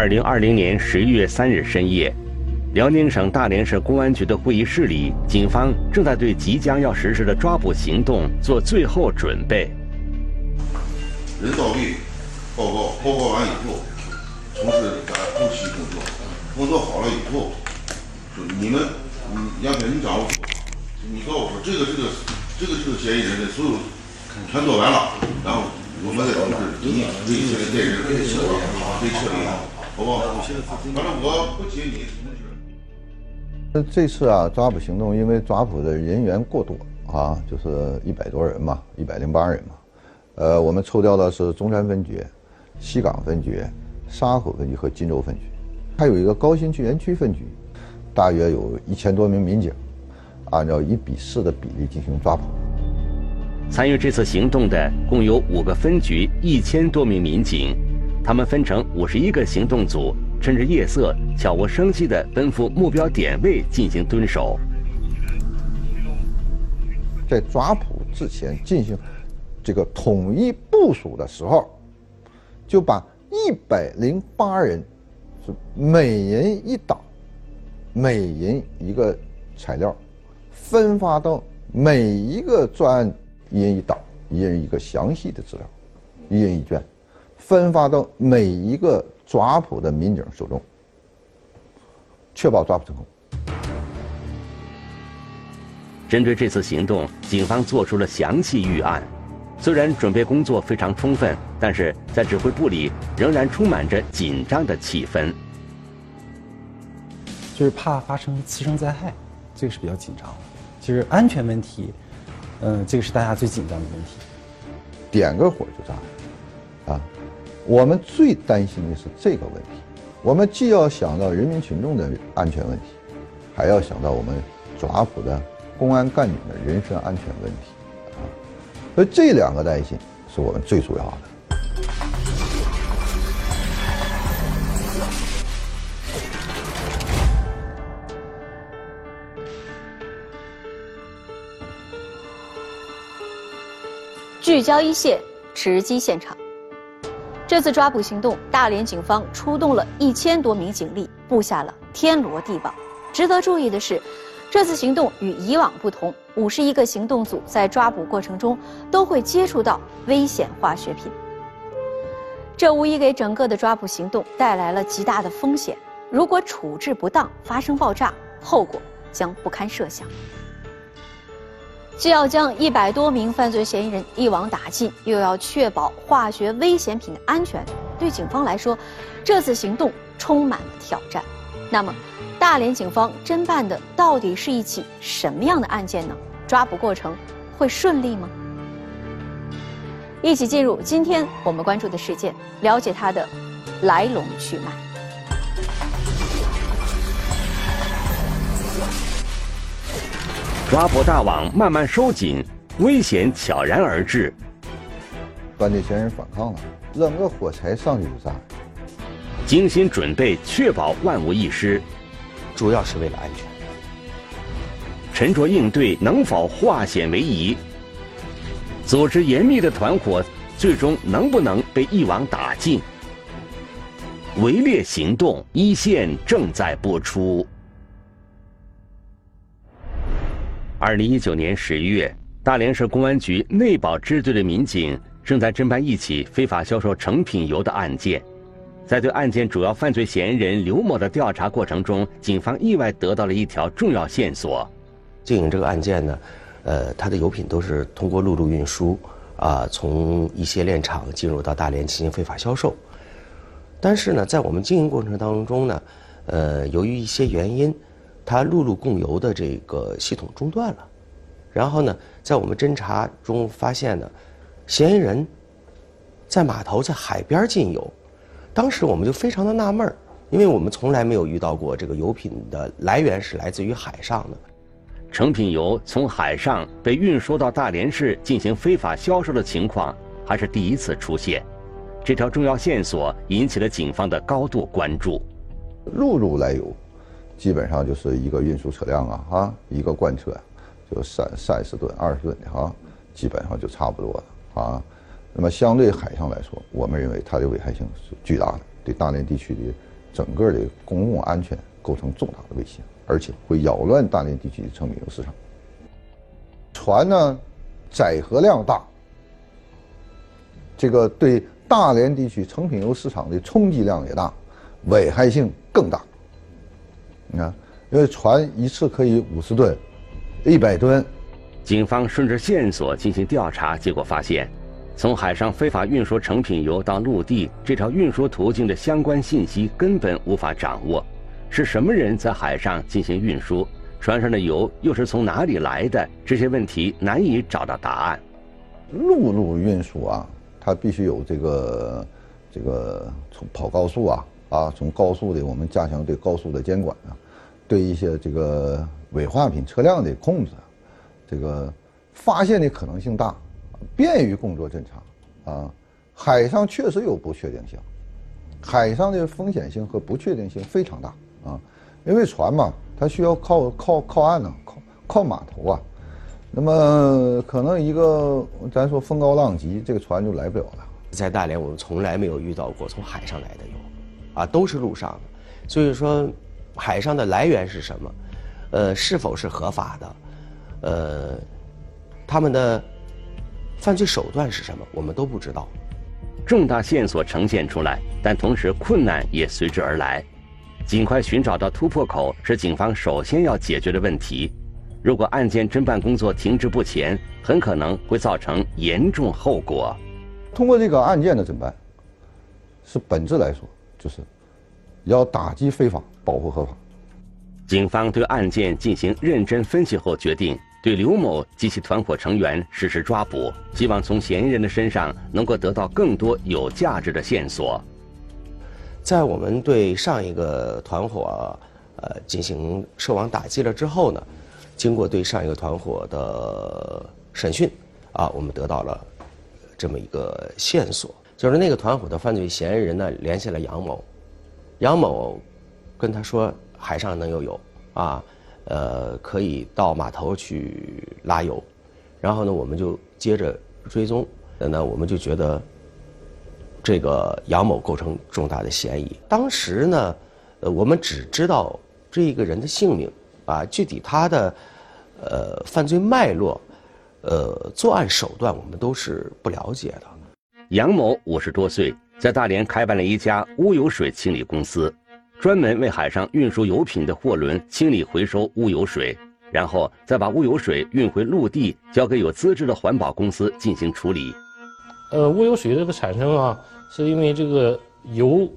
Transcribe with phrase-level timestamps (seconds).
[0.00, 2.10] 二零二零年十一月三日深夜，
[2.72, 9.70] 辽宁省大连市公安局的会议室里，警方正在对即将要实施的抓捕行动做最后准备。
[11.42, 11.96] 人到位，
[12.56, 13.84] 报告，报告完以后，
[14.54, 16.00] 从事咱后期工作，
[16.56, 17.52] 工作好了以后，
[18.34, 18.80] 说你们，
[19.60, 20.26] 你杨平，你掌握，
[21.12, 22.08] 你告诉我说这个这个
[22.58, 23.72] 这个这个嫌疑人的所有
[24.50, 25.12] 全做完了，
[25.44, 25.64] 然后
[26.02, 26.56] 我们再通知
[26.88, 28.48] 你这个嫌疑人可以撤离，
[28.98, 29.44] 可以撤离，
[30.00, 30.20] 好不好？
[30.94, 32.06] 反正我不接你
[33.70, 33.84] 通知。
[33.92, 36.74] 这次啊，抓捕行动因为抓捕的人员过多
[37.06, 39.74] 啊，就是一百多人嘛，一百零八人嘛。
[40.36, 42.24] 呃，我们抽调的是中山分局、
[42.78, 43.62] 西岗分局、
[44.08, 45.42] 沙河分局和金州分局，
[45.98, 47.40] 还有一个高新区园区分局，
[48.14, 49.70] 大约有一千多名民警，
[50.50, 52.44] 按照一比四的比例进行抓捕。
[53.70, 57.76] 参与这次行动的共有五个分局，一千多名民警，
[58.30, 64.56] 他们分成五十一个行动组，趁着夜色，悄无声息地奔赴目标点位进行蹲守。
[67.28, 68.96] 在抓捕之前进行。
[69.64, 71.68] 这个统一部署的时候，
[72.68, 74.80] 就把一百零八人，
[75.44, 77.00] 是每人一档，
[77.92, 79.18] 每人一个
[79.56, 79.92] 材料，
[80.52, 81.42] 分发到
[81.72, 83.12] 每一个专案
[83.50, 83.98] 一人一档，
[84.30, 85.66] 一人一个详细的资料，
[86.28, 86.80] 一人一卷，
[87.50, 90.62] 分发到每一个抓捕的民警手中，
[92.32, 93.04] 确保抓捕成功。
[96.08, 99.02] 针对这次行动，警方做出了详细预案。
[99.58, 105.34] 虽然准备工作非常充分，但是在指挥部里仍然充满着紧张的气氛。
[107.56, 109.12] 就是怕发生次生灾害，
[109.56, 110.34] 这个是比较紧张的。
[110.80, 111.92] 其实安全问题，
[112.60, 114.10] 嗯，这个是大家最紧张的问题。
[115.10, 117.00] 点个火就炸，啊，
[117.66, 119.68] 我们最担心的是这个问题。
[120.22, 122.84] 我们既要想到人民群众的安全问题，
[123.54, 124.34] 还要想到我们
[124.78, 125.40] 抓捕的
[125.78, 127.58] 公安干警的人身安全问题。
[128.94, 129.96] 所以这两个担心
[130.34, 131.12] 是我们最主要的。
[144.40, 145.20] 聚焦一线，
[145.54, 146.36] 直击现场。
[147.50, 152.72] 这次抓捕行动，大连警方出动了一千多名警力，布下了天罗地网。
[153.12, 154.00] 值得注意的是。
[154.52, 158.56] 这次行动与以往不同，五十一个行动组在抓捕过程中
[158.88, 161.10] 都会接触到危险化学品，
[162.56, 165.76] 这无疑给整个的抓捕行动带来了极大的风险。
[166.08, 168.80] 如果处置不当发生爆炸，后果
[169.10, 170.06] 将不堪设想。
[172.00, 177.62] 既要将一百多名犯罪嫌疑人一网打尽，又要确保化学危险品的安全，
[177.98, 178.76] 对警方来说，
[179.22, 181.22] 这次行动充满了挑战。
[181.68, 181.94] 那么？
[182.38, 186.16] 大连警方侦办的到底是一起什么样的案件呢？
[186.48, 187.14] 抓捕过程
[187.58, 188.26] 会顺利吗？
[190.22, 193.28] 一起进入今天我们关注的事件，了解它的
[193.82, 194.72] 来龙去脉。
[200.70, 202.44] 抓捕大网慢慢收紧，
[202.78, 204.32] 危险悄然而至。
[205.58, 206.60] 犯罪嫌疑人反抗了，
[206.94, 208.32] 扔个火柴上去就炸。
[209.46, 211.82] 精心准备，确保万无一失。
[212.54, 213.44] 主要是为了安全。
[215.12, 217.56] 沉着应对能否化险为夷？
[218.86, 220.24] 组织严密的团伙
[220.56, 222.80] 最终能不能被一网打尽？
[224.36, 227.44] 围猎行动一线正在播出。
[230.82, 232.10] 二零一九年十一月，
[232.42, 238.22] 大连市公安局内保支队的民警正在侦办一起非法销售成品油的案件。
[238.86, 244.66] 在对案件主要犯罪嫌疑人刘某的调查过程中，警方意外得到了一条重要线索。
[245.22, 246.18] 经营这个案件呢，
[246.64, 248.98] 呃，它的油品都是通过陆路运输，
[249.36, 252.74] 啊，从一些炼厂进入到大连进行非法销售。
[253.82, 255.82] 但是呢，在我们经营过程当中呢，
[256.24, 257.72] 呃，由于一些原因，
[258.24, 260.86] 它陆路供油的这个系统中断了。
[261.52, 264.10] 然后呢，在我们侦查中发现呢，
[264.66, 265.26] 嫌疑人
[266.28, 267.92] 在码头在海边进油。
[268.54, 269.96] 当时我们就非常的纳闷儿，
[270.30, 274.36] 因为我们从来没有遇到过这个油品的来源是来自于海上的，
[275.10, 279.94] 成品油从海上被运输到大连市进行非法销售的情况
[280.24, 281.44] 还是第一次出现，
[282.04, 285.20] 这条重要线索引起了警方的高度关注。
[285.94, 286.72] 陆路来油，
[287.40, 290.30] 基本上就是一个运输车辆啊，哈，一个罐车，
[290.90, 292.70] 就三三十吨、二十吨的哈，
[293.14, 294.82] 基本上就差不多了啊。
[295.32, 298.60] 那么相对海上来说，我们认为它的危害性是巨大的。
[298.84, 299.60] 对大连地区的
[300.12, 305.32] 整个的公共安全构成重大的威胁，而且会扰乱大连地区的成品油市场。
[306.74, 307.38] 船呢，
[307.90, 308.82] 载荷量大，
[310.76, 314.30] 这个对大连地区成品油市场的冲击量也大，
[314.88, 316.02] 危害性更大。
[317.32, 317.54] 你看，
[317.90, 319.76] 因为船一次可以五十吨、
[320.44, 321.04] 一百吨。
[321.62, 324.50] 警方顺着线索进行调查，结果发现，
[324.96, 331.04] 从海上非法运输成品油到陆地这条运输途径的相关信息根本无法掌握。
[331.48, 333.66] 是什么人在海上进行运输？
[334.00, 336.08] 船上的油又是从哪里来的？
[336.24, 338.20] 这些问题难以找到答案。
[338.92, 340.26] 陆路运输啊，
[340.58, 342.06] 它必须有这个
[342.50, 347.16] 这个从跑高速啊啊，从高速的我们加强对高速的监管啊，
[347.66, 350.50] 对一些这个危化品车辆的控制。
[351.26, 351.72] 这个
[352.12, 353.34] 发现的可能性大，
[353.96, 355.70] 便于工作侦查，啊，
[356.12, 357.78] 海上确实有不确定性，
[358.60, 361.14] 海上的风险性和不确定性非常大
[361.44, 361.60] 啊，
[362.04, 364.74] 因为船嘛，它需要靠靠靠岸呢，靠
[365.06, 365.80] 靠码头啊，
[366.50, 370.84] 那么可能一个咱说风高浪急，这个船就来不了了。
[371.12, 373.72] 在大连，我们从来没有遇到过从海上来的油，
[374.34, 376.28] 啊，都是陆上的，所以说，
[376.76, 378.14] 海上的来源是什么？
[378.72, 380.16] 呃，是否是合法的？
[380.82, 381.38] 呃，
[382.26, 382.82] 他们的
[383.78, 384.86] 犯罪手段是什么？
[384.92, 385.68] 我们都不知道。
[386.46, 390.24] 重大线索呈现出来，但同时困难也随之而来。
[390.86, 394.50] 尽快寻找到突破口是警方首先要解决的问题。
[395.02, 399.96] 如果案件侦办工作停滞不前，很可能会造成严重后果。
[400.54, 401.72] 通过这个案件的侦办，
[402.84, 403.68] 是本质来说，
[404.00, 404.18] 就是
[405.04, 406.76] 要打击非法，保护合法。
[407.68, 410.58] 警方对案件进行认真分析后，决定。
[410.82, 417.78] 对刘某及其团伙成员实施抓捕，希望从嫌疑人的身上能够得到更多有价值的线索。
[419.02, 421.54] 在我们对上一个团伙，
[421.96, 424.26] 呃，进行涉网打击了之后呢，
[424.74, 427.04] 经过对上一个团伙的
[427.34, 427.70] 审讯，
[428.14, 428.98] 啊，我们得到了
[429.76, 434.04] 这么一个线索，就是那个团伙的犯罪嫌疑人呢联系了杨某，
[434.80, 435.40] 杨某
[435.96, 437.60] 跟他说海上能有油，
[437.94, 438.22] 啊。
[438.66, 441.60] 呃，可以到码头去拉油，
[442.20, 443.58] 然后呢，我们就接着
[443.88, 444.24] 追踪。
[444.58, 445.60] 那我们就觉得
[446.82, 449.18] 这个杨某构成重大的嫌疑。
[449.26, 450.14] 当时呢，
[450.60, 451.76] 呃，我们只知道
[452.10, 453.10] 这一个人的姓名，
[453.46, 454.54] 啊，具体他的
[455.22, 456.60] 呃犯罪脉络、
[457.22, 460.06] 呃作案手段，我们都是不了解的。
[460.70, 464.92] 杨某五十多岁，在大连开办了一家污油水清理公司。
[465.40, 469.18] 专门为海上运输油品的货轮清理回收污油水，
[469.50, 474.32] 然后再把污油水运回陆地，交给有资质的环保公司进行处理。
[475.10, 476.60] 呃，污油水这个产生啊，
[476.92, 477.76] 是因为这个
[478.12, 478.48] 油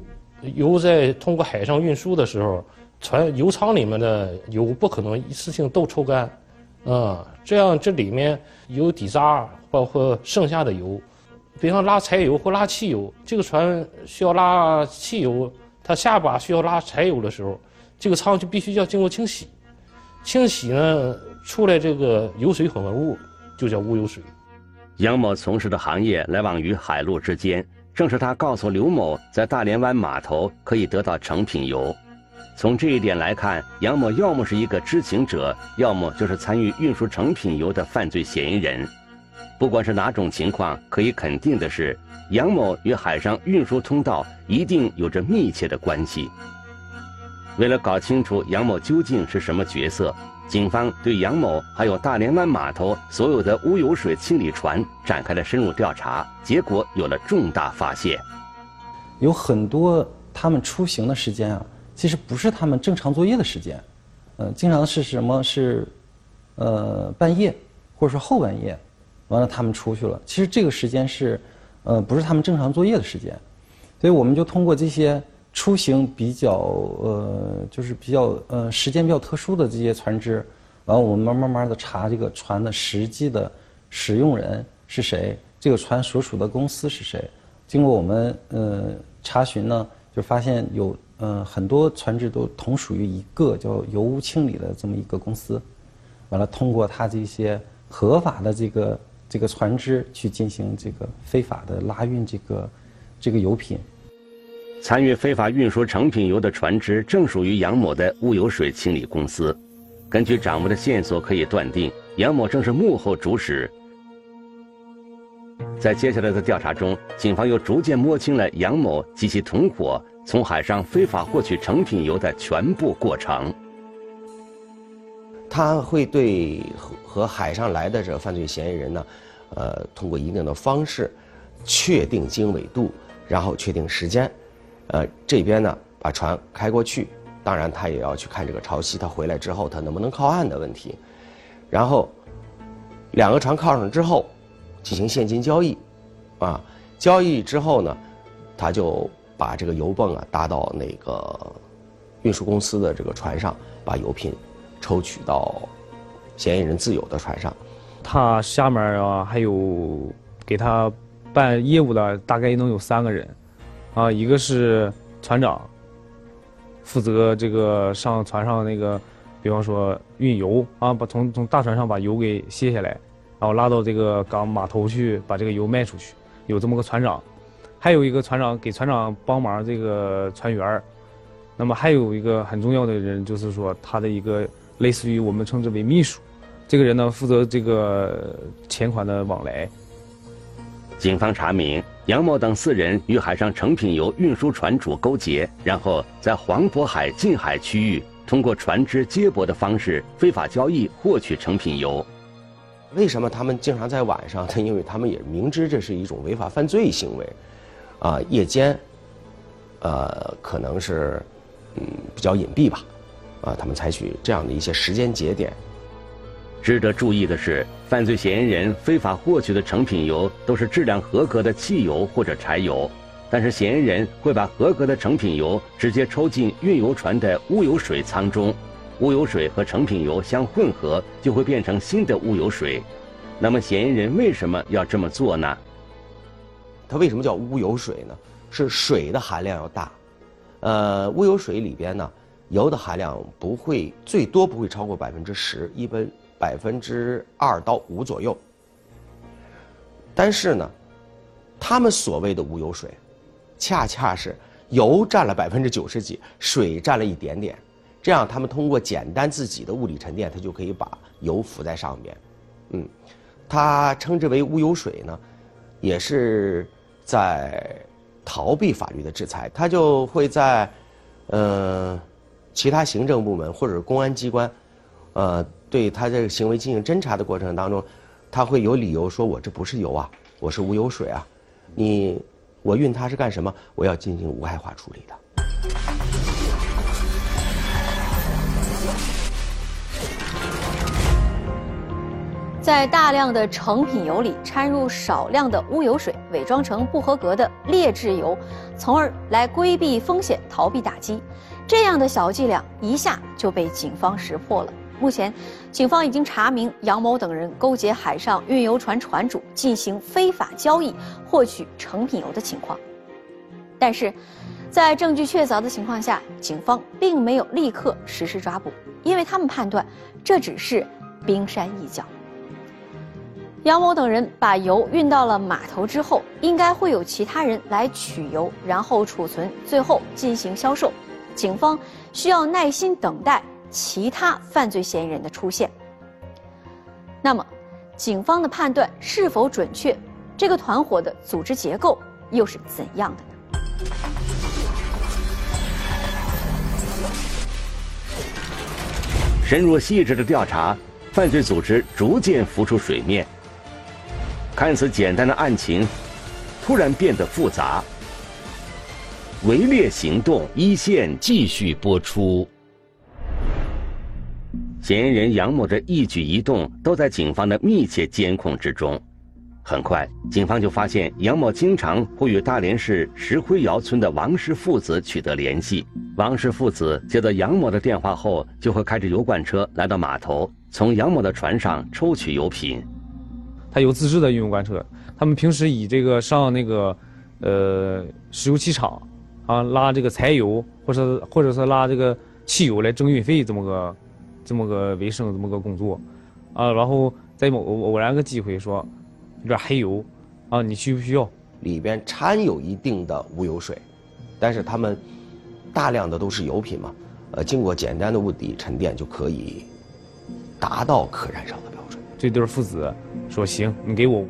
[0.53, 2.63] 油在通过海上运输的时候，
[3.01, 6.29] 船油舱里面的油不可能一次性都抽干，
[6.85, 11.01] 啊，这样这里面有底渣，包括剩下的油，
[11.63, 15.49] 比方拉柴油或拉汽油，这个船需要拉汽油。
[15.81, 17.57] 它下把需要拉柴油的时候，
[17.97, 19.47] 这个舱就必须要经过清洗，
[20.25, 21.15] 清洗呢
[21.45, 23.17] 出来这个油水混合物
[23.57, 24.21] 就叫污油水。
[24.97, 31.95] 杨某从事的行业来往于海陆之间，正是他告诉刘某在大连湾码头可以得到成品油。
[32.57, 38.85] 从这一点来看，杨某要么是一个知情者，要么就是参与运输成品油的犯罪嫌疑人。
[39.63, 41.97] 不管是哪种情况，可以肯定的是。
[42.31, 46.29] 杨某与海上运输通道一定有着密切的关系。
[47.57, 50.13] 为了搞清楚杨某究竟是什么角色，
[50.49, 58.19] 警方对杨某还有大连湾码头所有的污油水清理船展开了深入调查，结果有了重大发现。
[59.21, 61.65] 有很多他们出行的时间啊，
[61.95, 63.81] 其实不是他们正常作业的时间，
[64.35, 65.87] 呃，经常是什么是，
[66.55, 67.55] 呃，半夜
[67.95, 68.77] 或者说后半夜，
[69.27, 70.21] 完了他们出去了。
[70.25, 71.39] 其实这个时间是。
[71.85, 73.37] 呃，不是他们正常作业的时间，
[73.99, 76.51] 所以我们就通过这些出行比较
[77.01, 80.35] 呃，就是比较呃时间比较特殊的这些船只，
[80.85, 83.51] 然后我们慢慢慢的查这个船的实际的
[83.89, 87.29] 使用人是谁，这个船所属的公司是谁。
[87.67, 95.61] 经过我们呃查询呢，就发现有呃很多船只都同属于一个叫油污清理的这么一个公司。
[96.29, 98.97] 完了，通过它这些合法的这个。
[99.33, 102.69] 这个船只去进行这个非法的拉运，这个
[103.19, 103.79] 这个油品。
[104.79, 109.57] 参与非法运输成品油的船只正属于杨某的污油水清理公司。
[110.07, 113.67] 根据掌握的线索，可以断定杨某正是幕后主使。
[115.79, 123.51] 在接下来的调查中，警方又逐渐摸清了杨某及其同伙从海上非法获取成品油的全部过程。
[125.49, 129.05] 他会对和和海上来的这犯罪嫌疑人呢，
[129.55, 131.11] 呃，通过一定的方式，
[131.63, 132.91] 确定经纬度，
[133.27, 134.31] 然后确定时间，
[134.87, 137.07] 呃，这边呢把船开过去，
[137.43, 140.95] 当然他也要去看这个潮汐，他回来之后他能不能靠岸的问题，
[141.69, 142.09] 然后
[143.11, 144.25] 两个船靠上之后，
[144.81, 145.77] 进行现金交易，
[146.39, 146.61] 啊，
[146.97, 147.97] 交易之后呢，
[148.57, 151.39] 他就把这个油泵啊搭到那个
[152.21, 153.55] 运输公司的这个船上，
[153.85, 154.33] 把油品。
[154.85, 155.61] 抽取到
[156.35, 157.55] 嫌疑人自有的船上，
[158.03, 160.11] 他下面啊还有
[160.45, 160.91] 给他
[161.33, 163.27] 办业务的，大概能有三个人，
[163.93, 164.91] 啊，一个是
[165.21, 165.61] 船长，
[166.83, 168.99] 负责这个上船上那个，
[169.41, 172.89] 比方说运油啊，把从从大船上把油给卸下来，
[173.39, 176.13] 然后拉到这个港码头去把这个油卖出去，
[176.47, 177.23] 有这么个船长，
[177.79, 180.81] 还有一个船长给船长帮忙这个船员
[181.55, 184.47] 那么还有一个很重要的人就是说他的一个。
[184.79, 186.19] 类似于我们称之为秘书，
[186.73, 188.35] 这个人呢负责这个
[188.67, 189.69] 钱款的往来。
[190.97, 202.03] 警方查明，杨某等四人与海上成品油运输船主勾结，然后在黄渤海近海区域通过船只接驳的方式非法交易获取成品油。
[202.95, 204.47] 为什么他们经常在晚上？
[204.47, 207.29] 他因为他们也明知这是一种违法犯罪行为，
[207.99, 208.75] 啊，夜间，
[209.81, 211.21] 呃，可能是
[211.75, 211.83] 嗯
[212.15, 212.83] 比较隐蔽吧。
[213.41, 215.53] 啊，他们采取这样的一些时间节点。
[216.63, 222.89] 值得注意的是，犯罪嫌疑人非法获取的成品油都是质量合格的汽油或者柴油，
[223.29, 228.55] 但是嫌疑人会把合格的成品油直接抽进运油船的污油水舱中，
[229.01, 232.81] 污油水和成品油相混合，就会变成新的污油水。
[233.39, 235.57] 那么，嫌疑人为什么要这么做呢？
[236.87, 238.17] 它为什么叫污油水呢？
[238.49, 239.91] 是水的含量要大，
[240.61, 242.09] 呃，污油水里边呢。
[242.49, 246.07] 油的含量不会最多不会超过百分之十，一般
[246.43, 248.37] 百分之二到五左右。
[250.13, 250.69] 但是呢，
[251.57, 252.93] 他们所谓的无油水，
[253.57, 254.35] 恰恰是
[254.67, 257.57] 油占了百分之九十几，水占了一点点。
[258.01, 262.17] 这样，他们通过简单自己的物理沉淀，它就可以把油浮在上面。
[262.71, 262.89] 嗯，
[263.47, 265.17] 他称之为无油水呢，
[265.79, 266.67] 也是
[267.05, 267.79] 在
[268.25, 269.49] 逃避法律的制裁。
[269.53, 270.69] 他就会在，
[271.27, 271.97] 嗯。
[272.55, 274.51] 其他行政部门或者公安机关，
[275.13, 277.83] 呃，对他这个行为进行侦查的过程当中，
[278.29, 280.07] 他会有理由说：“我这不是油啊，
[280.39, 281.25] 我是无油水啊，
[281.73, 282.21] 你
[282.61, 283.51] 我运它是干什么？
[283.73, 285.15] 我要进行无害化处理的。”
[292.61, 298.37] 在大量的成品油里掺入少量的污油水，伪装成不合格的劣质油，
[298.77, 301.19] 从而来规避风险、逃避打击。
[301.65, 304.71] 这样的小伎俩一下就被警方识破了。
[305.03, 305.33] 目前，
[305.69, 310.95] 警方已经查明杨某等人勾结海上运油船船主进行非法交易，
[311.25, 312.79] 获取成品油的情况。
[313.77, 314.13] 但是，
[314.71, 318.71] 在证据确凿的情况下，警方并没有立刻实施抓捕，
[319.03, 319.85] 因为他们判断
[320.23, 320.87] 这只是
[321.25, 322.05] 冰山一角。
[323.63, 330.93] 杨某等人把油运到了码头之后，应该会有其他人来取油，然后储存，最后进行销售。
[331.35, 331.77] 警方
[332.13, 333.43] 需要耐心等待
[333.73, 335.69] 其他犯罪嫌疑人的出现。
[337.21, 337.45] 那么，
[337.97, 339.97] 警方的判断是否准确？
[340.37, 341.97] 这个团伙的组织结构
[342.31, 343.29] 又是怎样的呢？
[349.43, 350.77] 深入细致的调查，
[351.11, 353.25] 犯罪组织逐渐浮出水面。
[354.55, 355.87] 看似简单的案情，
[356.63, 357.83] 突然变得复杂。
[359.45, 362.47] 围猎行动一线继续播出。
[364.83, 369.01] 嫌疑人杨某的一举一动都在警方的密切监控之中。
[369.61, 375.87] 很快，警方就发现杨某经常会与大连市石灰窑村的王氏父子取得联系。
[376.17, 382.83] 王氏父子接到杨某的电话后，就会开着油罐车来到码头，从杨某的船上抽取油品。
[383.71, 384.85] 他有自制的运油罐车，
[385.17, 386.97] 他们平时以这个上那个，
[387.39, 389.01] 呃，石油气厂。
[389.45, 393.95] 啊，拉这个柴油，或者或者是拉这个汽油来挣运费，这么个，
[394.43, 395.99] 这么个为生这么个工作，
[396.53, 398.85] 啊，然后在某偶然个机会说，
[399.43, 400.03] 有点黑油，
[400.49, 401.29] 啊，你需不需要？
[401.61, 403.77] 里边掺有一定的无油水，
[404.39, 404.97] 但是他们
[405.73, 406.93] 大量的都是油品嘛，
[407.31, 409.63] 呃，经过简单的物理沉淀就可以
[410.59, 412.01] 达到可燃烧的标准。
[412.17, 412.93] 这对父子
[413.29, 414.25] 说行，你给我。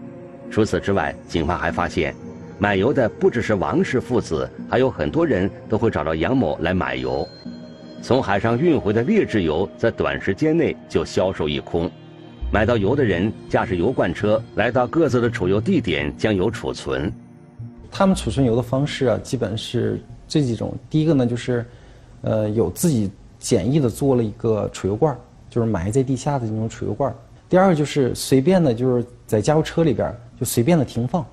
[0.51, 2.15] 除此之外，警方还发现。
[2.59, 7.27] 买油的不只是王氏父子，还有很多人都会找到杨某来买油。
[8.03, 11.89] 从海上运回的劣质油，在短时间内就销售一空。
[12.51, 17.09] 买到油的人驾驶油罐车来到各自的储油地点，将油储存。
[17.89, 20.75] 他们储存油的方式啊，基本是这几种。
[20.89, 21.65] 第一个呢，就是，
[22.23, 25.17] 呃，有自己简易的做了一个储油罐，
[25.49, 27.15] 就是埋在地下的那种储油罐。
[27.47, 31.25] 第二个就是随便的，就是在加油车里边就随便的停放，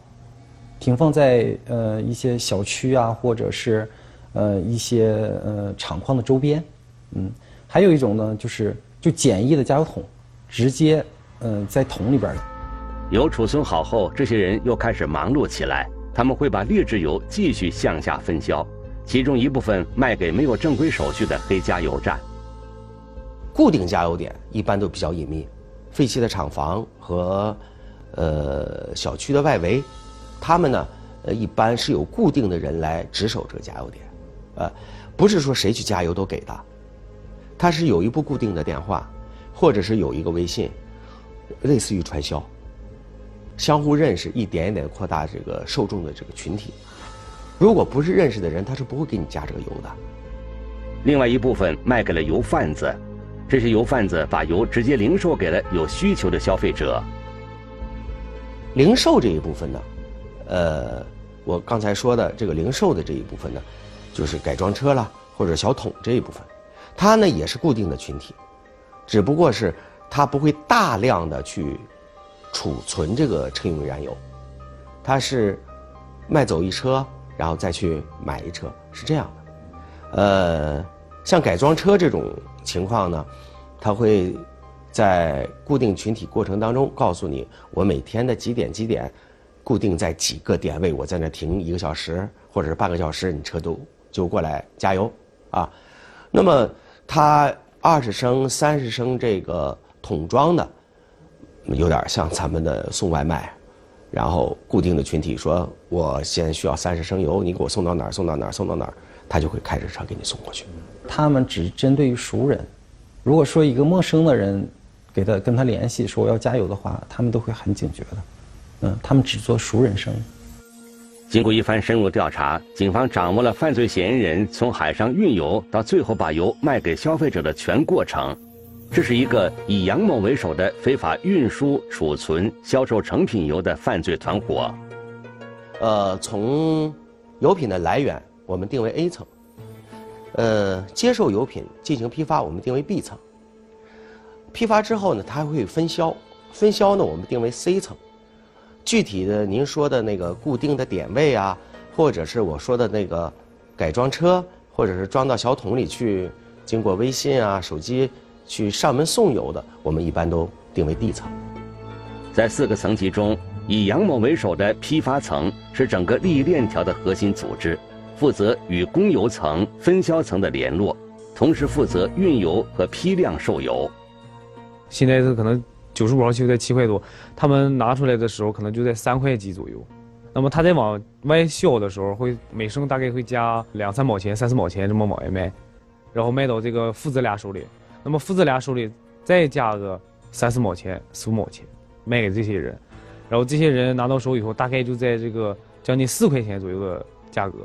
[0.78, 3.90] 停放在呃一些小区啊，或者是。
[4.32, 6.62] 呃，一些呃厂矿的周边，
[7.12, 7.30] 嗯，
[7.66, 10.04] 还有一种呢，就是就简易的加油桶，
[10.48, 11.04] 直接
[11.40, 12.34] 呃在桶里边
[13.10, 15.88] 油储存好后，这些人又开始忙碌起来。
[16.12, 18.66] 他们会把劣质油继续向下分销，
[19.06, 22.18] 其中一部分卖给没有正规手续的黑加油站。
[23.52, 25.46] 固定加油点一般都比较隐秘，
[25.90, 27.56] 废弃的厂房和
[28.16, 29.82] 呃小区的外围，
[30.40, 30.88] 他们呢
[31.24, 34.04] 呃一般是有固定的人来值守这个加油点。
[34.60, 34.70] 呃，
[35.16, 36.60] 不是说谁去加油都给的，
[37.56, 39.10] 他是有一部固定的电话，
[39.54, 40.70] 或者是有一个微信，
[41.62, 42.42] 类似于传销，
[43.56, 46.74] 相互认识，一点一点扩大这个受众的这个群体。
[47.58, 49.90] 如果不是认识的人，他是不会给你加这个油的。
[51.04, 52.94] 另外一部分卖给了油贩子，
[53.48, 57.02] 这些油贩子把油直接零售给了有需求的消费者。
[58.74, 59.80] 零售这一部分呢，
[60.48, 61.06] 呃，
[61.44, 63.62] 我刚才说的这个零售的这一部分呢。
[64.20, 66.42] 就是改装车啦，或者小桶这一部分，
[66.94, 68.34] 它呢也是固定的群体，
[69.06, 69.74] 只不过是
[70.10, 71.80] 它不会大量的去
[72.52, 74.14] 储存这个车用燃油，
[75.02, 75.58] 它是
[76.28, 77.02] 卖走一车，
[77.38, 80.20] 然后再去买一车，是这样的。
[80.20, 80.86] 呃，
[81.24, 82.30] 像改装车这种
[82.62, 83.26] 情况呢，
[83.80, 84.36] 它会
[84.92, 89.10] 在固定群体过程当中告诉你，我每天的几点几点，
[89.64, 93.80] 固定在几个点位，我在那停一个小时或者是半个小时，你车都。
[94.10, 95.12] 就过来加油，
[95.50, 95.70] 啊，
[96.30, 96.68] 那么
[97.06, 100.68] 他二十升、三十升这个桶装的，
[101.64, 103.52] 有点像咱们的送外卖，
[104.10, 108.12] 然后固定的群体说，我现需要三十升油，你给我送到哪儿？
[108.12, 108.52] 送到哪儿？
[108.52, 108.94] 送到哪儿？
[109.28, 110.64] 他就会开着车给你送过去。
[111.06, 112.66] 他们只针对于熟人，
[113.22, 114.68] 如果说一个陌生的人
[115.14, 118.16] 给他跟他联系说我要加油的话，他们都会很警觉的，
[118.82, 120.16] 嗯，他们只做熟人生意。
[121.30, 128.36] 经过一番深入调查，警方掌握了犯罪嫌疑人从海上运油到最后把油卖给消费者的全过程。
[128.90, 134.74] 这是一个以杨某为首的非法运输、储存、销售成品油的犯罪团伙。
[135.80, 136.92] 呃，从
[137.38, 139.24] 油品的来源我们定为 A 层，
[140.32, 143.16] 呃，接受油品进行批发我们定为 B 层，
[144.52, 146.12] 批发之后呢，它会分销，
[146.50, 147.96] 分销呢我们定为 C 层。
[148.84, 151.56] 具体的，您说的那个固定的点位啊，
[151.94, 153.32] 或者是我说的那个
[153.76, 156.30] 改装车，或者是装到小桶里去，
[156.64, 158.10] 经过微信啊、手机
[158.46, 161.30] 去上门送油的，我们一般都定为 D 层。
[162.32, 163.36] 在四个层级中，
[163.68, 167.78] 以杨某为首的批发层是整个利益链条的核心组织，
[168.16, 170.96] 负责与供油层、分销层的联络，
[171.34, 173.88] 同时负责运油和批量售油。
[174.88, 175.62] 现在是可能。
[175.92, 177.02] 九十五号汽油在七块多，
[177.34, 179.84] 他们拿出来的时候可能就在三块几左右。
[180.32, 185.52] 那么他在往外销的时候，会每升大概会加两三毛钱、三四毛钱这么往外卖，
[186.12, 187.64] 然后卖到这个父子俩手里。
[188.04, 188.90] 那么父子俩手里
[189.24, 190.00] 再加个
[190.30, 191.66] 三四毛钱、四五毛钱，
[192.04, 192.78] 卖给这些人。
[193.28, 197.58] 然后这些人拿到手以后，大概就在这个将近四块钱左右的价格。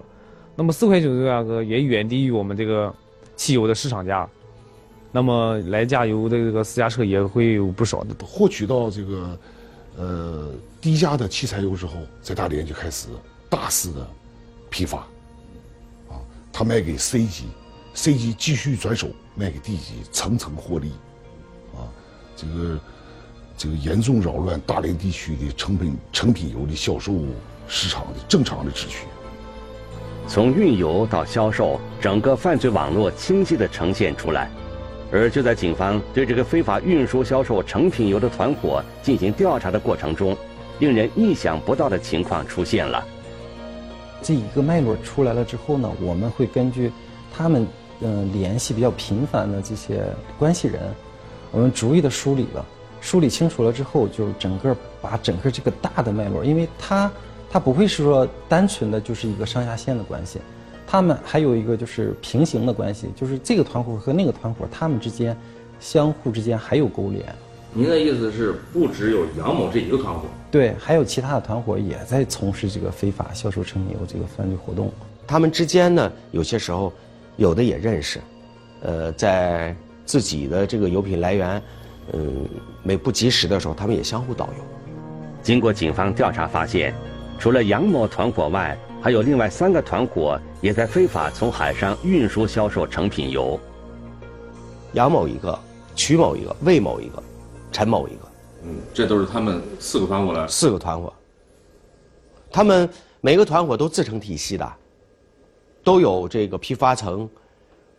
[0.56, 2.94] 那么四块九的价格也远低于我们这个
[3.36, 4.28] 汽油的市场价。
[5.16, 9.40] 那么来加油的这个私家车也会有不少的获取到这个，
[9.98, 10.52] 呃
[10.82, 13.08] 低价的汽柴油之后，在大连就开始
[13.50, 14.06] 大肆的
[14.70, 14.98] 批发，
[16.10, 16.20] 啊，
[16.52, 17.46] 他卖给 C 级
[17.94, 20.92] ，C 级继续转手卖给 D 级，层层获利，
[21.74, 21.88] 啊，
[22.36, 22.80] 这个
[23.56, 27.14] 这个严重扰乱大连地区的成品成品油的销售
[27.70, 29.06] 市场的正常的秩序。
[30.28, 34.52] 从运油到销售，整个犯罪网络清晰地呈现出来。
[35.12, 40.36] 而就在警方对这个非法运输销售成品油的团伙进行调查的过程中，
[40.80, 43.06] 令人意想不到的情况出现了。
[44.22, 46.92] 这一个脉络出来了之后呢，我们会根据
[47.32, 47.66] 他们
[48.02, 50.04] 嗯联系比较频繁的这些
[50.40, 50.82] 关系人，
[51.52, 52.66] 我们逐一的梳理了，
[53.00, 57.12] 梳理清楚了之后，就整个把整个这个大的脉络，因为它
[57.52, 60.40] 它不会是说单纯的就是一个上下线的关系。
[60.96, 65.36] 他们还有一个就是平行的关系，就是这个团伙和那个团伙，他们之间
[65.78, 67.22] 相互之间还有勾连，
[67.74, 70.22] 您的意思是，不只有杨某这一个团伙？
[70.50, 74.90] 对，还有其他的团伙也在从事这个非法销售成品油这个犯罪活动。
[75.28, 76.94] 他们之间呢，有些时候
[77.36, 78.22] 有的也认识，
[78.82, 81.62] 呃，在自己的这个油品来源，
[82.14, 82.48] 嗯，
[82.84, 84.64] 没不及时的时候，他们也相互导游。
[85.44, 86.94] 经过警方调查发现，
[87.38, 93.60] 除了杨某团伙外，还有另外三个团伙也在非法从海上运输销售成品油。
[94.94, 95.60] 杨某一个，
[95.94, 97.22] 曲某一个，魏某一个，
[97.72, 98.22] 陈某一个。
[98.64, 100.48] 嗯，这都是他们四个团伙来。
[100.48, 101.14] 四个团伙，
[102.50, 102.90] 他们
[103.22, 104.74] 每个团伙都自成体系的，
[105.84, 107.30] 都有这个批发层、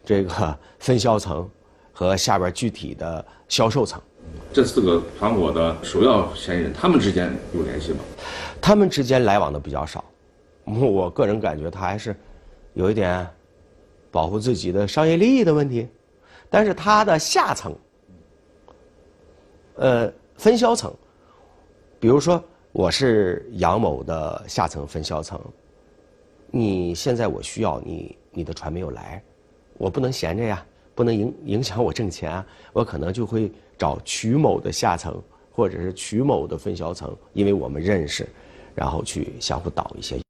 [0.05, 1.49] 这个分销层
[1.93, 4.03] 和下边具体的销售层。
[4.53, 7.99] 这四个团伙的首要嫌疑人，他们之间有联系吗？
[8.61, 10.05] 他们之间来往的比较少，
[10.75, 12.15] 我个人感觉他还是
[12.75, 13.27] 有一点
[14.11, 15.89] 保护自己的商业利益的问题，
[16.51, 17.75] 但是他的下层，
[19.77, 20.13] 呃。
[20.39, 20.93] 分销层，
[21.99, 25.41] 比如说我是杨某的下层分销层，
[26.51, 29.23] 你现在我需要你，你的船没有来，
[29.79, 30.63] 我不能闲着呀，
[30.95, 35.19] 不能影影响我挣钱啊，我可能就会找曲某的下层
[35.51, 38.29] 或者是曲某的分销层，因为我们认识，
[38.75, 40.26] 然后去相互倒一些。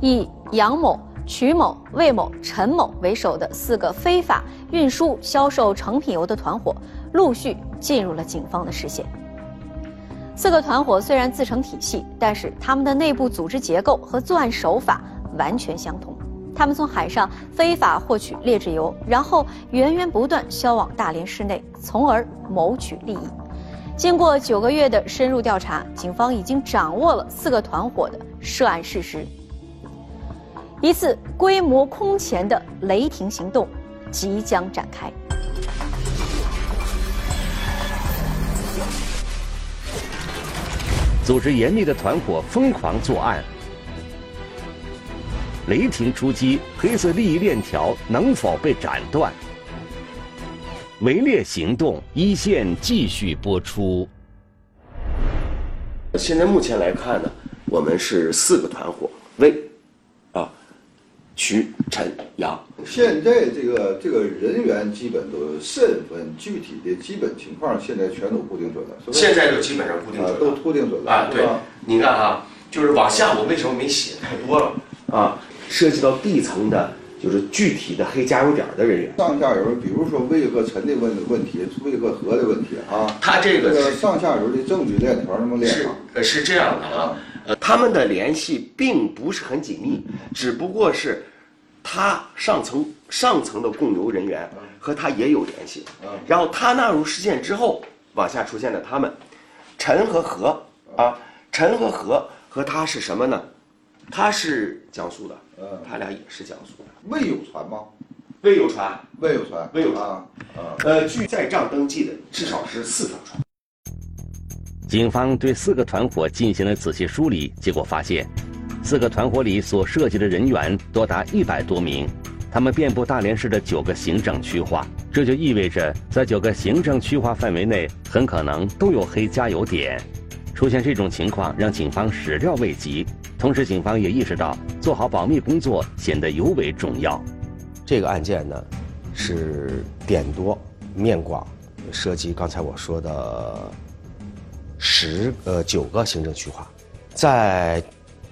[0.00, 0.98] 以杨某。
[1.26, 6.74] 曲某、魏某、陈某为首的四个非法运输、销售成品油的团伙，
[7.12, 9.04] 陆续进入了警方的视线。
[10.34, 15.02] 四个团伙虽然自成体系，但是他们的内部组织结构和作案手法
[15.36, 16.16] 完全相同。
[16.56, 23.18] 他们从海上非法获取劣质油，然后源源不断销往大连市内，从而谋取利益。
[23.98, 29.26] 经过九个月的深入调查，警方已经掌握了四个团伙的涉案事实。
[30.80, 33.66] 一次规模空前的雷霆行动
[34.12, 35.12] 即将展开。
[41.24, 43.42] 组织严密的团伙疯狂作案，
[45.66, 49.32] 雷霆出击，黑色利益链条能否被斩断？
[51.00, 54.08] 围猎行动一线继续播出。
[56.14, 57.28] 现在目前来看呢，
[57.66, 59.64] 我们是四个团伙，为。
[61.38, 69.12] 徐、晨阳，现在这个这个人员基本都身份具体的基本情况，现在全都固定准了。
[69.12, 71.30] 现在就基本上固定准了，都固定准了啊。
[71.32, 71.46] 对，
[71.86, 74.72] 你看啊，就是往下，我为什么没写太多了
[75.16, 75.40] 啊？
[75.68, 79.14] 涉及到地层的，就是具体的黑加油点的人员。
[79.16, 83.16] 上下游，比如说魏和陈的问问题，魏和何的问题啊。
[83.20, 87.16] 他这个上下游的证据链条那么连是呃是这样的啊。
[87.46, 90.02] 呃，他们的联系并不是很紧密，
[90.34, 91.24] 只不过是，
[91.90, 94.46] 他上层上层的供油人员
[94.78, 95.86] 和他也有联系，
[96.26, 99.10] 然后他纳入事件之后，往下出现的他们，
[99.78, 100.62] 陈和何
[100.98, 101.18] 啊，
[101.50, 103.42] 陈和何和他是什么呢？
[104.10, 105.38] 他是江苏的，
[105.88, 106.90] 他俩也是江苏的。
[107.04, 107.78] 魏有传吗？
[108.42, 110.26] 魏有传，魏有传，魏有传啊。
[110.84, 113.40] 呃，据在账登记的，至少是四条船。
[114.86, 118.28] 警方对四个团伙进行了仔细梳理，结果发现，
[118.88, 122.08] 四个团伙里所涉及的人员多达一百多名，
[122.50, 130.00] 他们遍布大连市的九个行政区划，这就意味着在九个行政区划范围内很可能都有黑加油点。
[130.54, 133.06] 出现这种情况，让警方始料未及。
[133.38, 137.22] 同时，警方也意识到做好保密工作显得尤为重要。
[137.84, 138.64] 这个案件呢，
[139.12, 140.58] 是点多
[140.94, 141.46] 面广，
[141.92, 143.70] 涉及刚才我说的。
[144.78, 146.66] 十呃九个行政区划，
[147.12, 147.82] 在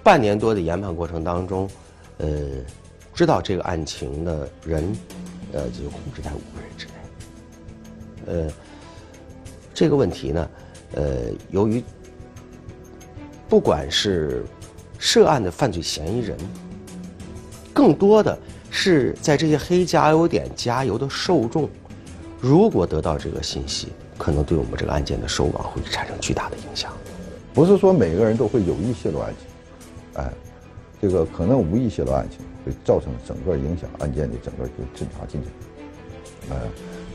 [0.07, 1.69] 半年多的研判过程当中，
[2.19, 2.29] 呃，
[3.12, 4.97] 知道这个案情的人，
[5.53, 6.92] 呃，就控制在五个人之内。
[8.27, 8.49] 呃，
[9.75, 10.49] 这个问题呢，
[10.92, 11.83] 呃，由于
[13.49, 14.45] 不管是
[14.97, 16.38] 涉案的犯罪嫌疑人，
[17.75, 18.38] 更多的
[18.71, 21.69] 是在这些黑加油点加油的受众，
[22.40, 23.88] 如果得到这个信息。
[24.16, 26.92] 可能对我们这个案件的收网会产生巨大的影响。
[27.53, 29.47] 不是说每个人都会有意泄露案情，
[30.17, 30.33] 哎，
[31.01, 35.51] 这个可能无意泄露案情，会造成整个影响案件的整个就侦查进程。
[36.51, 36.61] 哎，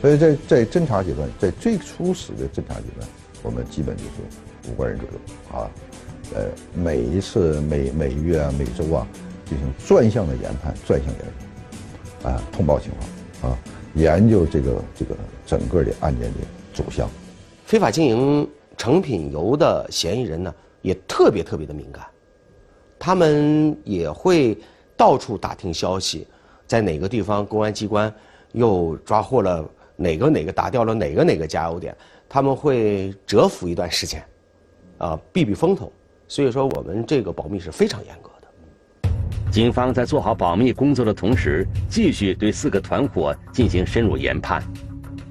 [0.00, 3.08] 所以在在侦查阶段，在最初始的侦查阶段，
[3.42, 5.70] 我们基本就是五个人左右啊，
[6.34, 9.06] 呃，每一次每每月啊每周啊
[9.46, 12.90] 进行专项的研判、专项研究，啊，通报情
[13.40, 13.58] 况啊，
[13.94, 15.14] 研究这个这个
[15.46, 16.38] 整个的案件的。
[16.74, 17.06] 走向
[17.66, 22.02] 非法经营成品油的嫌疑人呢，也特别特别的敏感，
[23.04, 24.56] 他们也会
[24.96, 26.24] 到处打听消息，
[26.68, 28.14] 在哪个地方公安机关
[28.52, 31.96] 又抓获了哪个哪个打掉了哪个哪个加油点，
[32.28, 34.24] 他们会蛰伏一段时间，
[34.98, 35.92] 啊，避避风头。
[36.28, 39.10] 所以说，我们这个保密是非常严格的。
[39.50, 44.62] 警方在做好保密工作的同时，继续对四个团伙进行深入研判。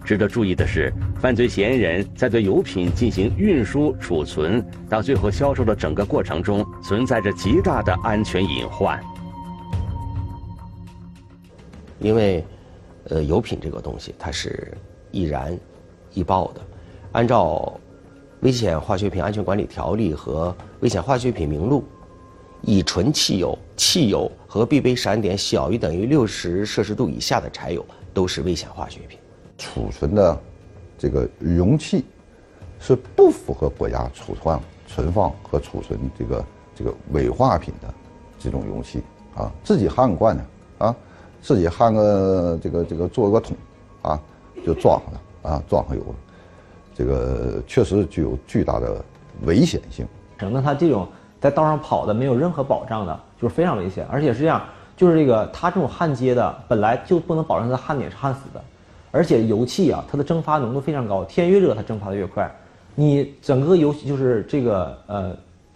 [0.04, 9.00] 值得注意的是，犯罪嫌疑人在对油品进行运输、储存到最后销售的整个过程中，存在着极大的安全隐患。
[12.00, 12.44] 因为，
[13.10, 14.76] 呃，油品这个东西它是
[15.12, 15.58] 易燃、
[16.14, 16.62] 易爆的。
[17.12, 17.80] 按照
[18.42, 21.82] 《危险化学品安全管理条例》和《危险化学品名录》，
[22.64, 27.86] 乙醇汽油、汽油和必备闪点小于等于六十摄氏度以下的柴油
[28.16, 29.20] 都是危险化学品。
[29.62, 30.36] 储存的
[30.98, 32.04] 这个容器
[32.80, 37.94] 是不符合国家储放、存放和储存这个这个危化品的
[38.40, 39.04] 这种容器
[39.36, 40.44] 啊，自己焊个罐呢
[40.80, 40.96] 啊，
[41.44, 43.56] 自己焊个这个这个做个桶
[44.02, 44.20] 啊，
[44.66, 46.16] 就装上了啊，装上油了，
[46.96, 49.06] 这个确实具有巨大的
[49.44, 50.08] 危险性。
[50.40, 51.08] 那它这种
[51.40, 54.60] 在道上跑的没有任何保障的，就是非常危险，而且是这样，
[54.98, 58.64] 就是这个它这种焊接的本来就不能保证它的焊点是焊死的。
[59.12, 62.50] 而且油气啊，它的蒸发浓度非常高，天越热它蒸发的越快。
[62.96, 65.36] 你整个油就是这个呃，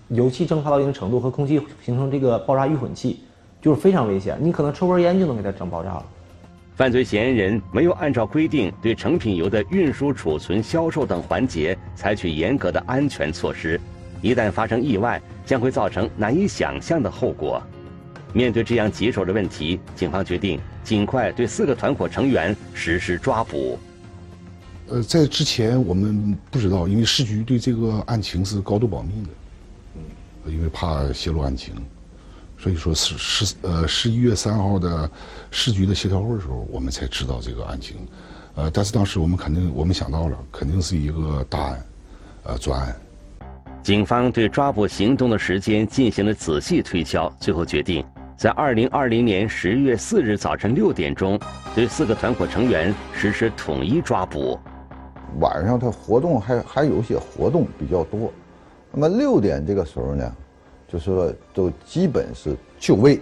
[0.10, 3.20] 油气蒸发到一定程度和空气形成这个爆炸预混气，
[3.62, 4.38] 就是非常危险。
[4.42, 6.06] 你可能抽根烟就能给它整爆炸了。
[6.76, 13.80] 犯罪嫌疑人没有按照规定对成品油的运输、储存、销售等环节采取严格的安全措施，
[14.22, 17.62] 一旦发生意外，将会造成难以想象的后果。
[18.36, 23.80] 面对这样棘手的问题，警方决定尽快对四个团伙成员实施抓捕。
[24.90, 29.30] 呃，在之前我们不知道，因为市局对这个案情是高度保密的，
[29.96, 31.74] 嗯，因为怕泄露案情，
[32.58, 35.10] 所以说是十呃十一月三号的
[35.50, 37.96] 市局的协调会的时候，我们才知道这个案情。
[38.56, 41.86] 呃，但是当时我们肯定我们想到了，肯定是一个大案，
[42.44, 42.94] 呃，专案。
[43.82, 48.06] 警方对抓捕行动的时间进行了仔细推敲，最后决定。
[48.38, 51.40] 在二零二零年十月四日早晨六点钟，
[51.74, 54.60] 对四个团伙成员实施统一抓捕。
[55.40, 58.30] 晚上他活动还还有些活动比较多，
[58.92, 60.36] 那么六点这个时候呢，
[60.86, 63.22] 就是说都基本是就位，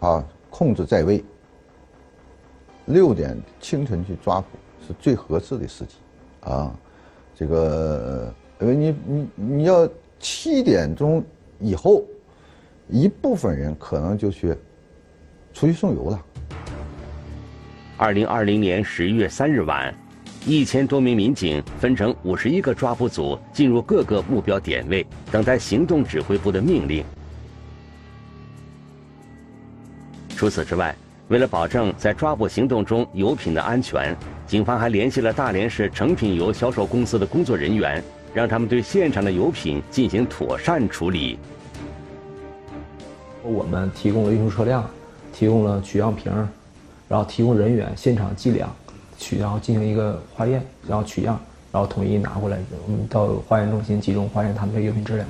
[0.00, 1.24] 啊，控制在位。
[2.84, 4.46] 六点清晨去抓捕
[4.86, 5.94] 是最合适的时机，
[6.40, 6.70] 啊，
[7.34, 11.24] 这个因为你你你要七点钟
[11.58, 12.04] 以后。
[12.90, 14.54] 一部分人可能就去
[15.54, 16.20] 出去送油了。
[17.96, 19.94] 二零二零年十一月三日晚，
[20.46, 27.04] 一千多名民警分成五十一个抓捕组，进入各个目标点位，等待行动指挥部的命令。
[30.36, 30.96] 除此之外，
[31.28, 41.38] 为了保证在抓捕行动中油品的安全，警方还联系了大连市成品油销售公司的工作人员，让他们对现场的油品进行妥善处理。
[43.42, 44.88] 我们提供了运输车辆，
[45.32, 46.32] 提供了取样瓶，
[47.08, 48.70] 然后提供人员现场计量，
[49.16, 51.40] 取然后进行一个化验，然后取样，
[51.72, 55.26] 然后统一拿过来，我们到化验中心集中化验他们的药品质量。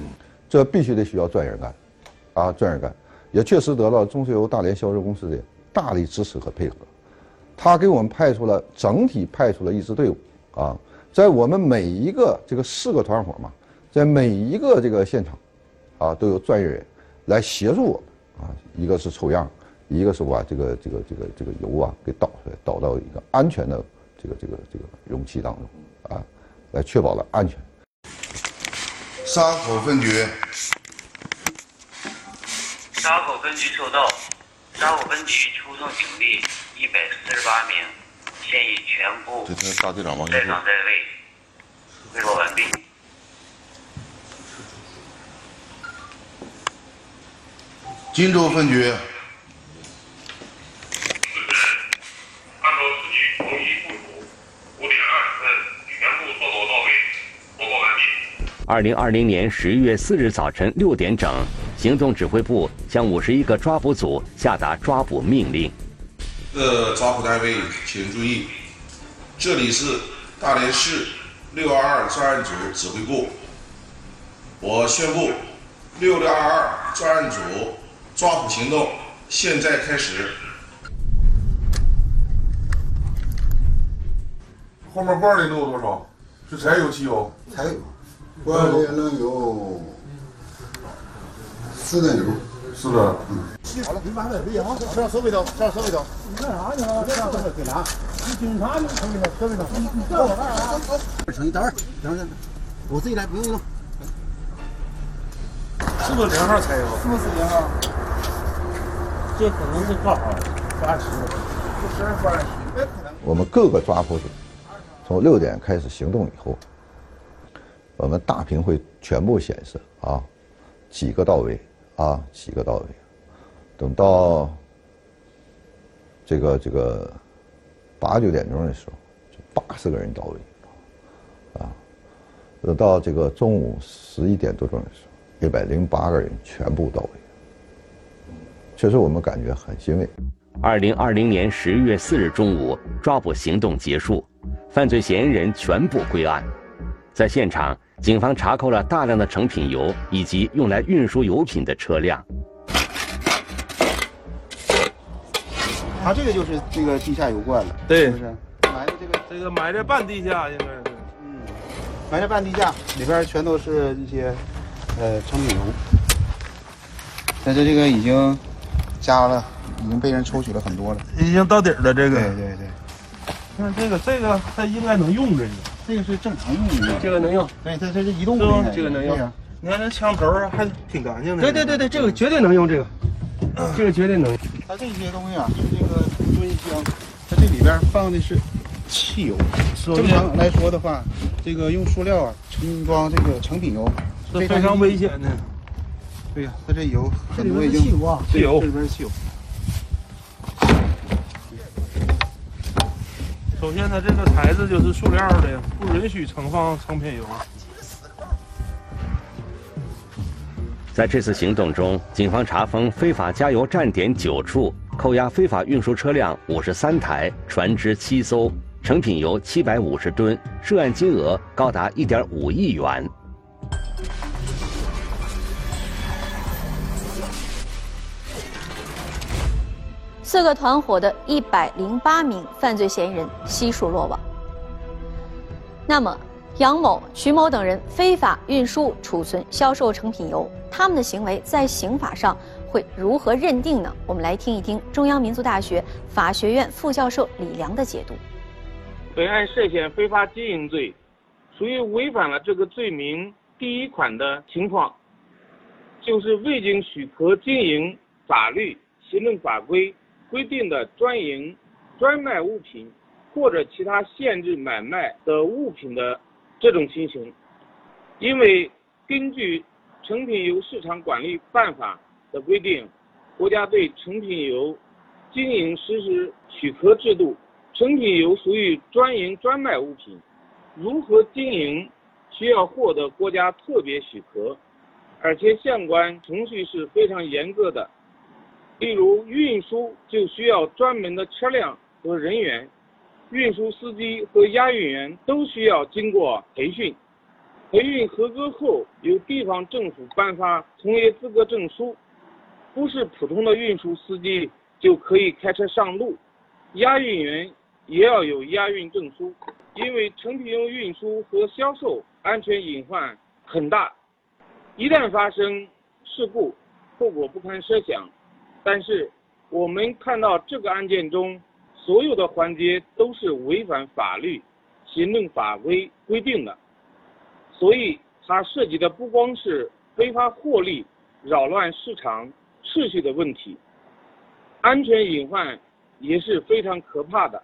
[0.49, 1.75] 这必须得需要专人干，
[2.35, 2.93] 啊，专人干，
[3.31, 5.39] 也确实得到中石油大连销售公司的
[5.73, 6.75] 大力支持和配合，
[7.57, 10.17] 他给我们派出了整体派出了一支队伍，
[10.57, 10.77] 啊，
[11.13, 13.53] 在我们每一个这个四个团伙嘛，
[13.93, 15.39] 在每一个这个现场，
[15.99, 16.87] 啊，都有专业人员。
[17.27, 18.03] 来协助我
[18.41, 19.49] 啊，一个是抽样，
[19.89, 23.83] 一个是把这个这个这个这个油啊给倒出来，倒到一个安全的
[24.23, 25.69] 这个这个这个容器当中
[26.17, 26.23] 啊，
[26.73, 27.59] 来确保了安全。
[29.25, 30.27] 沙口分局，
[32.93, 34.09] 沙口分局收到，
[34.75, 36.43] 沙口分局出动警力
[36.77, 37.77] 一百四十八名，
[38.43, 41.03] 现已全部在岗在位，
[42.13, 42.63] 汇报完毕。
[48.21, 48.99] 金州分局，按
[52.71, 53.51] 照市局统一
[53.89, 53.95] 部署，
[54.79, 55.49] 五点二十分
[55.89, 56.87] 全部做好到位，
[57.57, 57.99] 报告完毕。
[58.67, 61.33] 二零二零年十一月四日早晨六点整，
[61.79, 65.73] 行动指挥部向五十一个抓捕组下达抓捕命令。
[66.53, 67.57] 各抓捕单位
[67.87, 68.49] 请注意，
[69.39, 69.99] 这里是
[70.39, 71.07] 大连市
[71.55, 73.31] 六二二专案组指挥部。
[74.61, 75.33] 我宣布，
[76.01, 77.39] 六六二二专案组。
[78.21, 78.87] 抓捕行动
[79.31, 80.29] 现在开始。
[84.95, 86.07] 后面罐里能有多少？
[86.51, 87.33] 是柴油、汽油？
[87.57, 87.71] 柴油，
[88.45, 89.81] 罐里能有
[91.75, 92.25] 四点油。
[92.77, 93.83] 是不是？
[93.85, 96.05] 好了，你把这别好，这上手背头，这上手背头。
[96.29, 97.03] 你干啥去了？
[97.09, 97.83] 这上给哪？
[98.27, 99.65] 你警察你手背头，手背头。
[99.95, 101.33] 你这我干啥？
[101.33, 102.29] 成，一等会儿，等会儿，
[102.91, 103.59] 我自己来，不用你弄。
[106.07, 106.87] 是不是零号柴油？
[107.03, 107.71] 是不是零号？
[109.41, 110.31] 这可能是挂号
[110.83, 111.05] 抓取，
[111.81, 112.45] 不是抓取。
[113.25, 114.25] 我们各个抓捕组
[115.09, 116.59] 从六点开始行动以后，
[117.97, 120.23] 我们大屏会全部显示啊，
[120.91, 121.59] 几个到位
[121.97, 122.85] 啊，几个到位。
[123.79, 124.55] 等到
[126.27, 127.11] 这个这个
[127.99, 128.93] 八九点钟的时候，
[129.33, 130.39] 就八十个人到位，
[131.63, 131.73] 啊，
[132.61, 135.07] 等到这个中午十一点多钟的时
[135.41, 137.20] 候，一百零八个人全部到位。
[138.81, 140.09] 确实，我们感觉很欣慰。
[140.63, 144.27] 二零二零年十月四日中午，抓捕行动结束，
[144.71, 146.43] 犯罪嫌疑人全部归案。
[147.13, 152.25] 在现场，警方查扣了大量的成品油以及用来运输油品的车辆。
[156.03, 158.25] 他这个就是这个地下油罐了，对，是不是？
[158.63, 160.83] 埋的这个这个埋在半地下，应该是，
[161.23, 161.37] 嗯，
[162.11, 164.33] 埋在半地下，里边全都是一些
[164.99, 165.63] 呃成品油。
[167.45, 168.39] 但是这个已经
[169.01, 169.45] 加了，
[169.85, 171.01] 已经被人抽取了很多了。
[171.19, 172.17] 已经到底了，这个。
[172.17, 172.67] 对对对。
[173.57, 175.51] 看这个，这个它应该能用这个。
[175.89, 176.95] 这个是正常用的。
[177.03, 177.49] 这个能用。
[177.65, 178.47] 对，它这是移动的。
[178.75, 179.17] 这个能用。
[179.61, 181.43] 你看这枪头还挺干净的。
[181.43, 182.87] 对对对对，这个绝对能用这个，
[183.77, 184.37] 这个绝对能。
[184.67, 186.01] 它这些东西啊，是这个
[186.39, 186.83] 蹲箱，
[187.29, 188.39] 它这里边放的是
[188.89, 189.37] 汽油。
[189.85, 191.03] 正常来说的话，
[191.45, 193.87] 这个用塑料啊盛装这个成品油
[194.33, 195.29] 是非常危险的。
[196.33, 199.11] 对呀，它这油这里面是汽油啊，汽油，这里边是汽油。
[203.61, 207.25] 首先，它这个材质就是塑料的，不允许盛放成品油。
[210.95, 218.51] 在这次行动中，警方查封非法加油站点九处，扣押非法运输车辆五十三台，船只七艘，
[218.83, 223.09] 成品油七百五十吨，涉案金额高达一点五亿元。
[230.33, 234.17] 四个团伙的一百零八名犯罪嫌疑人悉数落网。
[235.89, 236.17] 那么，
[236.59, 242.39] 杨某、徐某等人非法运输、储存、销售成品油，他们的行为在刑法上
[242.69, 243.93] 会如何认定呢？
[244.07, 248.15] 我们来听一听中央民族大学法学院副教授李良的解读。
[249.17, 250.95] 本案涉嫌非法经营罪，
[251.59, 254.95] 属于违反了这个罪名第一款的情况，
[256.01, 258.79] 就是未经许可经营法律、
[259.11, 259.93] 行政法规。
[260.31, 261.57] 规定的专营、
[261.99, 262.91] 专卖物品
[263.35, 266.19] 或者其他限制买卖的物品的
[266.59, 267.33] 这种情形，
[268.19, 268.71] 因为
[269.09, 269.59] 根据
[270.03, 271.99] 《成品油市场管理办法》
[272.33, 272.89] 的规定，
[273.37, 274.77] 国家对成品油
[275.33, 277.37] 经营实施许可制度，
[277.73, 280.21] 成品油属于专营专卖物品，
[280.75, 281.89] 如何经营
[282.31, 284.57] 需要获得国家特别许可，
[285.21, 287.89] 而且相关程序是非常严格的。
[288.81, 292.67] 例如运输就需要专门的车辆和人员，
[293.31, 296.95] 运输司机和押运员都需要经过培训，
[297.71, 301.95] 培训合格后由地方政府颁发从业资格证书，
[302.75, 306.17] 不是普通的运输司机就可以开车上路，
[306.75, 307.53] 押运员
[307.85, 309.31] 也要有押运证书，
[309.75, 313.15] 因为成品油运输和销售安全隐患
[313.45, 313.93] 很大，
[314.77, 315.69] 一旦发生
[316.03, 316.55] 事故，
[316.99, 318.09] 后果不堪设想。
[318.63, 319.11] 但是，
[319.49, 321.41] 我们看到这个案件中，
[321.75, 324.41] 所有的环节都是违反法律、
[324.85, 326.57] 行政法规规定的，
[327.51, 330.85] 所以它涉及的不光是非法获利、
[331.23, 332.31] 扰乱市场
[332.63, 333.57] 秩序的问题，
[334.61, 335.59] 安全隐患
[335.99, 337.43] 也是非常可怕的。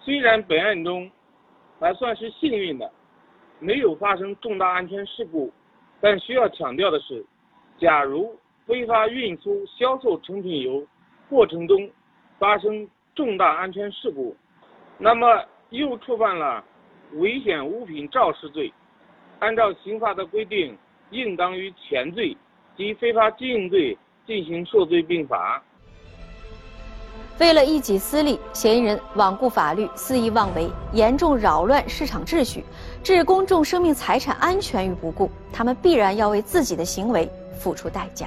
[0.00, 1.08] 虽然本案中
[1.78, 2.90] 还算是幸运的，
[3.60, 5.52] 没有发生重大安全事故，
[6.00, 7.24] 但需要强调的是，
[7.78, 8.36] 假如。
[8.66, 10.84] 非法运输、销售成品油
[11.30, 11.88] 过程中
[12.36, 14.34] 发生重大安全事故，
[14.98, 15.26] 那么
[15.70, 16.64] 又触犯了
[17.14, 18.72] 危险物品肇事罪，
[19.38, 20.76] 按照刑法的规定，
[21.10, 22.36] 应当与前罪
[22.76, 23.96] 及非法经营罪
[24.26, 25.62] 进行数罪并罚。
[27.38, 32.64] 为了一己私利，嫌疑人罔顾法律、肆意妄为，严重扰乱市场秩序，
[33.04, 38.26] 置公众生命财产安全于不顾，他们必然要为自己的行为付出代价。